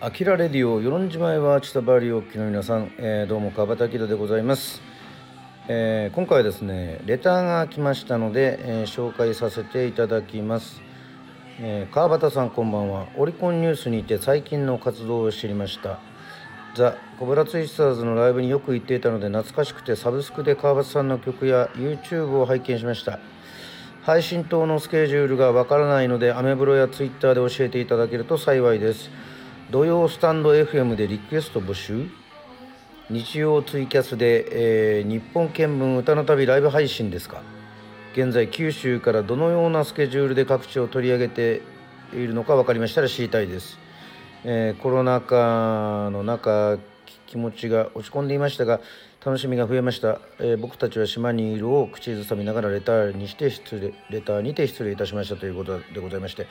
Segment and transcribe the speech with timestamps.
[0.00, 4.80] アキラレディオ、与論島へは千田バリオ機の皆さん、えー、どうも川端明でございます、
[5.66, 10.80] えー、今回はですね、レターが来ましたので、えー、紹介させていただきます、
[11.58, 13.08] え川端さんこんばんは。
[13.16, 15.98] オリコンニュースにて最近の活動を知りました。
[16.76, 23.18] ザ・コブラツイスターズのライブによく行っていたので懐かしくてサブスクで川端さんの曲や YouTube を拝見しました。
[24.02, 29.10] 配信等のスケジュールがわからないのでアメブロや Twitter で教えていただけると幸いです。
[29.70, 32.08] 土曜スタンド FM でリクエスト募集。
[33.10, 37.42] 日曜ツイキャスで、えー、日本見聞歌の旅ライブ配信ですか。
[38.14, 41.60] 現在九州からどのようなスケジュールで各地を取り上げて
[42.14, 43.78] いるのか分かりましたら知りたいです、
[44.44, 46.78] えー、コロナ禍の中
[47.26, 48.80] 気持ちが落ち込んでいましたが
[49.24, 56.46] 楽しみが増えました、えー、僕たちは島にいるを口ずさみながらレターにして失礼レターにて失礼いたしましたということでございまして。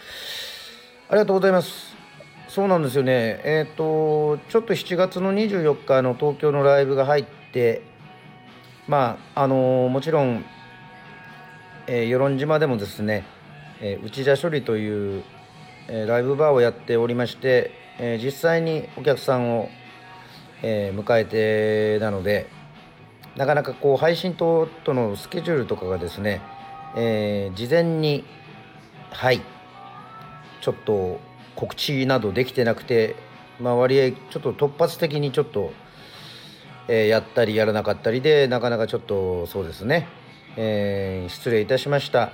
[1.10, 2.07] ありがとうございます。
[2.58, 3.40] そうなんですよね。
[3.44, 7.84] えっ、ー、とちょっと7月の24日の東京のライブが入って
[8.88, 10.44] まああのもちろん、
[11.86, 13.26] えー、与論島でもですね、
[13.80, 15.24] えー、内田処理という、
[15.88, 19.70] えー、ライブバーをやっておりまして、えー、実際にお客さんを、
[20.64, 22.48] えー、迎えてなので
[23.36, 26.42] なかなかこう配信等とのスケジュールとかがですね、
[26.96, 28.26] えー、事前に
[29.12, 29.44] はい
[30.60, 31.20] ちょっと
[31.58, 33.16] 告知などできてなくて、
[33.60, 35.74] まあ、割合ちょっと突発的にちょっと、
[36.88, 40.08] えー、やったりやらなかったりでなかなかちょっとそうですね、
[40.56, 42.32] えー、失礼いたしました。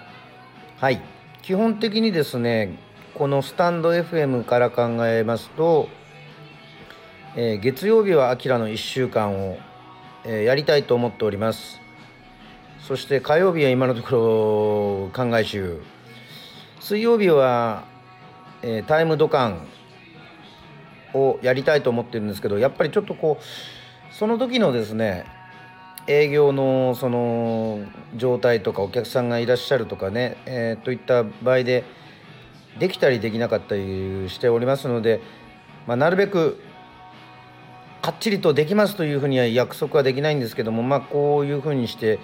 [0.77, 1.01] はい。
[1.41, 2.77] 基本的にですね
[3.15, 5.87] このスタンド FM から考えますと、
[7.37, 9.57] えー、月曜日はあきらの1週間を、
[10.25, 11.79] え、やりたいと思っております。
[12.87, 15.81] そして火曜日は今のところ考え集
[16.81, 17.92] 水曜日は
[18.63, 19.67] えー、タイムドカン
[21.13, 25.25] をやりたいと思ってるんですけどやっぱりちょっとこうその時のですね
[26.07, 27.81] 営業のその
[28.15, 31.83] 状態とかお客さんがいらっしゃるとかね、えー、といった場合で
[32.79, 35.21] できたりできなかったりしておりますので、
[35.87, 36.59] まあ、なるべく
[38.01, 42.19] かっちりとできますというふうには約束はできないんですけどもまあこういうふうにして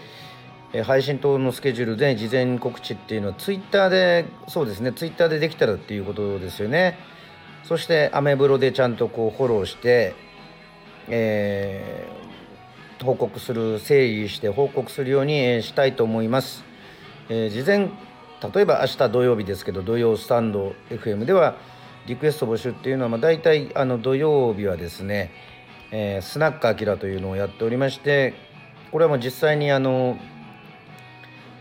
[0.71, 6.97] え配信等のスケジュールで事前告知っていうのはツイッターでそうですねツイッターでできたらっていうことですよね。
[7.63, 10.15] そしてアメブロでちゃんとこうフォローして、
[11.07, 16.63] えー、報告する整理して報告するようにしたいと思います、
[17.29, 17.89] えー、事前
[18.53, 21.57] 例えば明日土曜日ですけど土曜スタンド FM では
[22.07, 25.31] リクエスト募集っていうのはまあ大体あの土曜日はですね、
[25.91, 28.33] えー、スナックアキラというのをやっておりまして
[28.91, 30.17] これはもう実際にあの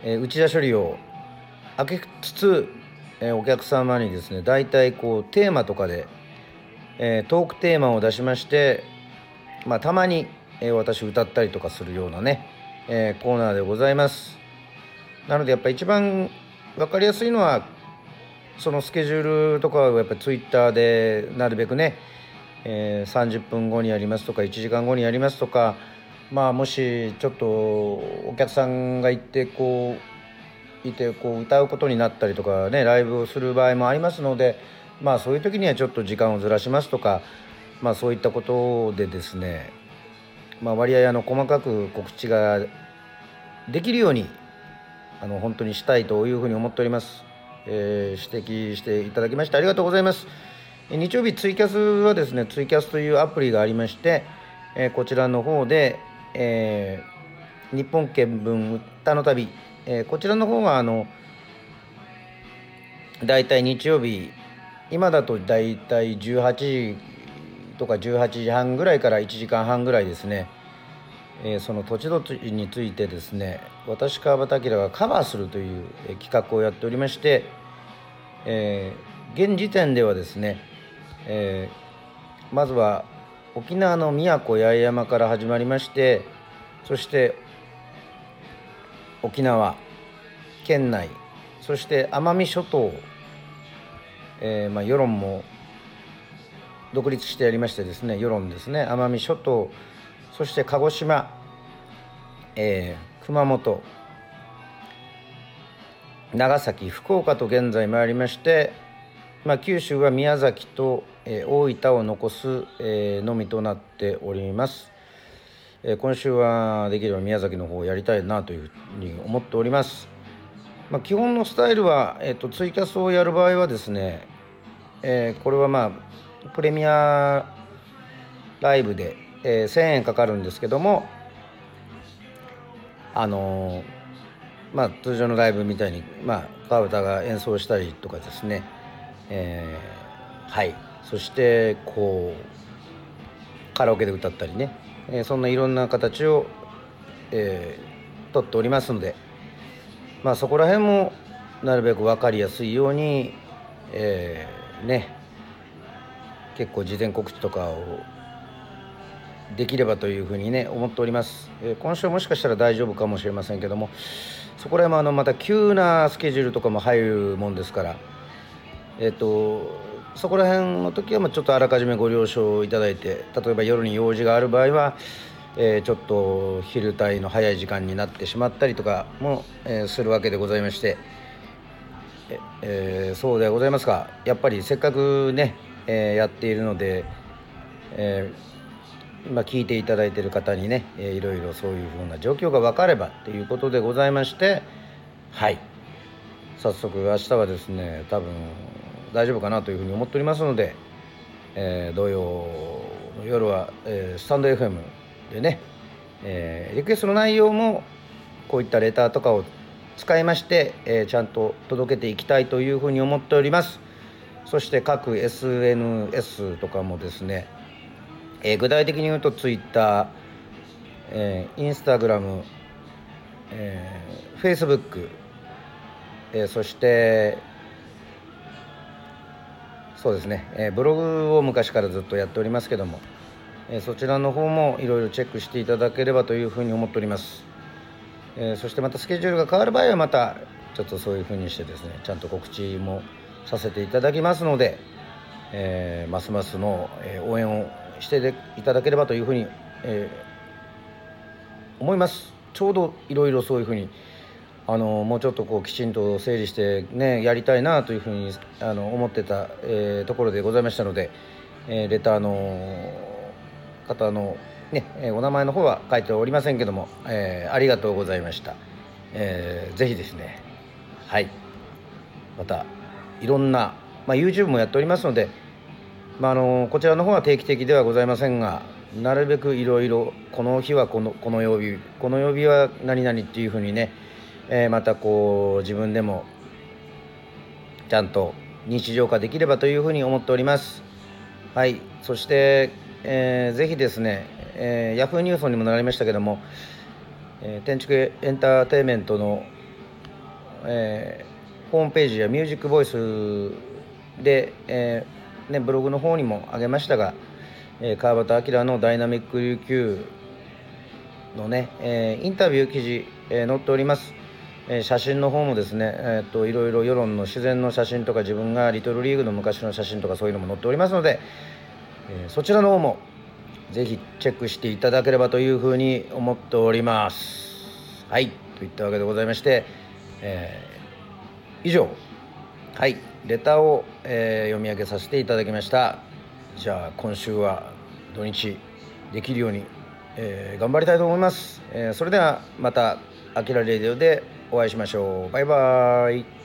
[0.05, 0.97] えー、内田処理を
[1.77, 2.69] 開けつつ、
[3.21, 6.07] えー、お客様にですね大体こうテーマとかで、
[6.99, 8.85] えー、トークテーマを出しまして、
[9.67, 10.27] まあ、たまに、
[10.61, 12.45] え私歌ったりとかするようなね、
[12.89, 14.37] えコーナーでございます。
[15.29, 16.31] なのでやっぱ一番
[16.77, 17.65] 分かりやすいのは
[18.59, 21.95] そのスケジュールとかはやっぱツイッターでなるべくね、
[22.65, 25.77] え30分後にやりますとか1時間後にやりますとか
[26.31, 29.97] まあもしちょっとお客さんがいてこ
[30.85, 34.59] ういてこう歌うことになったりとかねライブをする場合もありますので
[35.01, 37.23] まあそういう時にはちょっと時間をずらしますとか
[37.81, 39.73] まあそういったことでですね
[40.61, 42.61] まあ割合あの細かく告知が
[43.71, 44.29] できるように
[45.21, 47.25] あの本当にしたいというふうに思っております、
[47.67, 50.27] えー、指摘していただきましてありがとうございます。
[50.91, 54.25] 日曜日ツイキャスはですねツイキャスというアプリがありまして、
[54.75, 55.99] えー、こちらの方で
[56.35, 59.49] えー、日本見聞歌の旅、
[59.87, 61.07] えー、こちらの方はあの
[63.25, 64.31] 大体日曜日
[64.91, 66.97] 今だと大体18時
[67.79, 70.49] とか18時半ぐらいから1時間半ぐらいですね、
[71.45, 75.85] えー、その土地土地についてですね私川端明がカバーするという
[76.19, 77.45] 企画をやっておりまして、
[78.47, 80.59] えー、現時点ではですね、
[81.27, 83.05] えー、まずは
[83.59, 86.23] 沖縄の宮古八重山から始まりまして
[86.85, 87.35] そして
[89.21, 89.75] 沖縄
[90.65, 91.09] 県内
[91.61, 92.93] そして奄美諸島、
[94.41, 95.43] えー、まあ、世論も
[96.95, 99.73] 独立してやりましてですね世論ですね奄美諸島
[100.35, 101.29] そして鹿児島、
[102.55, 103.83] えー、熊本
[106.33, 108.73] 長崎福岡と現在参りまして、
[109.49, 114.93] まあ、九州は宮崎とえ大分を残す、えのみとなっております。
[115.83, 120.07] え今週はできれば宮崎の方をやりたいなというふうに思っております。
[120.91, 124.29] まあ、基本のスタイルは、えーと、ツイキャスをやる場合はですね、
[125.03, 125.93] えー、これはま
[126.45, 127.47] あプレミア
[128.61, 131.07] ライブで、えー、1,000円かかるんですけども
[133.15, 133.85] あのー、
[134.75, 138.63] まあ通常のライブみたいにまあ川端が演奏したりとかですね、
[139.31, 140.75] えー、はい。
[141.05, 144.75] そしてこうカラオケで歌ったりね、
[145.09, 146.47] えー、そんないろんな形を、
[147.31, 149.15] えー、とっておりますので。
[150.25, 151.13] まあそこら辺も
[151.63, 153.35] なるべく分かりやすいように、
[153.93, 155.17] えー、ね。
[156.57, 158.01] 結構事前告知とかを
[159.57, 163.91] できればというふうにね思っております、えー、今週もしかしたら大丈夫かもしれませんけども。
[164.57, 167.97] そこら辺もあのまた急なスケジュールとかも入るもんですから。
[168.99, 169.71] えっ、と
[170.15, 174.97] そこら辺の時はまちょっとあらかじめご了承いただいて例えば夜に用事がある場合は、
[175.57, 180.97] えー、ちょっと昼帯の早い時間になってしまったりとかも、えー、するわけでございまして
[182.63, 184.11] え、ー、そうでございますか。
[184.25, 185.55] やっぱりせっかくね、
[185.87, 187.05] えやっているので、
[187.93, 188.31] え
[189.27, 194.63] 今聞いていただいている方にね、えいろいろそういうふうな状況が分かればということでございまして
[195.33, 195.59] はい。
[196.59, 198.33] 早速明日はですね多分
[199.13, 200.75] 大丈夫かなというふうに思っておりますので、
[201.55, 202.21] えー、土曜
[203.19, 204.79] の夜は、えー、スタンド FM
[205.33, 205.61] でね、
[206.25, 207.83] えー、リクエストの内容も
[208.49, 209.45] こういったレターとかを
[209.97, 213.81] 使いまして、えー、ちゃんと届けていきたいというふうに思っております。
[214.45, 217.47] そして各 SNS とかもですね、
[218.43, 220.09] えー、具体的に言うと Twitter、
[221.11, 222.43] えー、Instagram、
[223.51, 225.09] えー、Facebook、
[226.33, 227.39] えー、そして
[230.01, 233.01] そうですね、えー、ブログを昔からずっとやっておりますけども、
[233.69, 237.43] えー、そちらの方もいろいろチェックしていただければというふうに思っております、
[238.37, 240.37] えー、そしてまたスケジュールが変わる場合はまた
[240.75, 243.03] ちょっとそういうふうにしてですねちゃんと告知も
[243.45, 244.79] させていただきますので、
[245.53, 246.89] えー、ますますの、
[247.27, 247.69] 応援を
[247.99, 249.47] していただければというふうに、
[249.83, 250.09] え
[251.81, 252.33] 思います。
[252.53, 253.89] ちょうどいろいろそういうふうに
[254.71, 261.11] あのもうちょっとこうきちんと整理してねやりたいなというふうにあの思ってた、えー、ところでございましたので、
[261.69, 262.93] えー、レターの
[263.89, 264.37] 方の
[264.71, 268.55] ね、えお名前の方は書いておりませんけども、えー、ありがとうございました、
[269.15, 270.43] えー、ぜひですね
[271.07, 271.31] はい。
[272.37, 272.67] また
[273.23, 273.75] いろんな、
[274.07, 275.31] まあ、YouTube もやっておりますので、
[276.21, 278.61] まあ、あのこちらの方は定期的ではございませんが
[278.95, 283.91] なるべくいろいろこの日はこのこの曜日この曜日は何々っていうふうにね
[284.51, 286.25] えー、またこう自分でも
[287.89, 288.35] ちゃんと
[288.67, 290.83] 日常化できればというふうに思っております。
[291.55, 291.81] はい。
[292.03, 292.71] そして、
[293.03, 296.39] えー、ぜひですね、えー、ヤフーニュースにもなりましたけども、
[297.43, 299.45] えー、建築エンターテインメントの、
[300.65, 303.51] えー、ホームページやミュージックボイス
[304.23, 307.15] で、えーね、ブログの方にもあげましたが、
[307.81, 310.05] えー、川端明のダイナミック琉球
[311.37, 314.13] のね、えー、インタビュー記事、えー、載っております。
[314.71, 321.21] え写真の方もですね、え、っといろいろ世論の自然の写真とか自分がリトルリーグの昔の写真とかそういうのも載っておりますので、
[322.11, 322.99] え、そちらの方も
[323.73, 328.07] ぜひチェックしていただければというふうに思っております。
[328.11, 329.65] はいといったわけでございまして、
[330.21, 331.89] えー、以上。
[332.75, 335.99] はいレターを、えー、読み上げさせていただきました。
[336.57, 337.73] じゃあ今週は
[338.15, 338.57] 土日
[339.13, 339.65] できるように、
[340.17, 342.99] えー、頑張りたいと思います、えそれではまた
[343.35, 345.33] 「あきらレディオ」でお会いしましょう。
[345.33, 346.38] バイバーイ。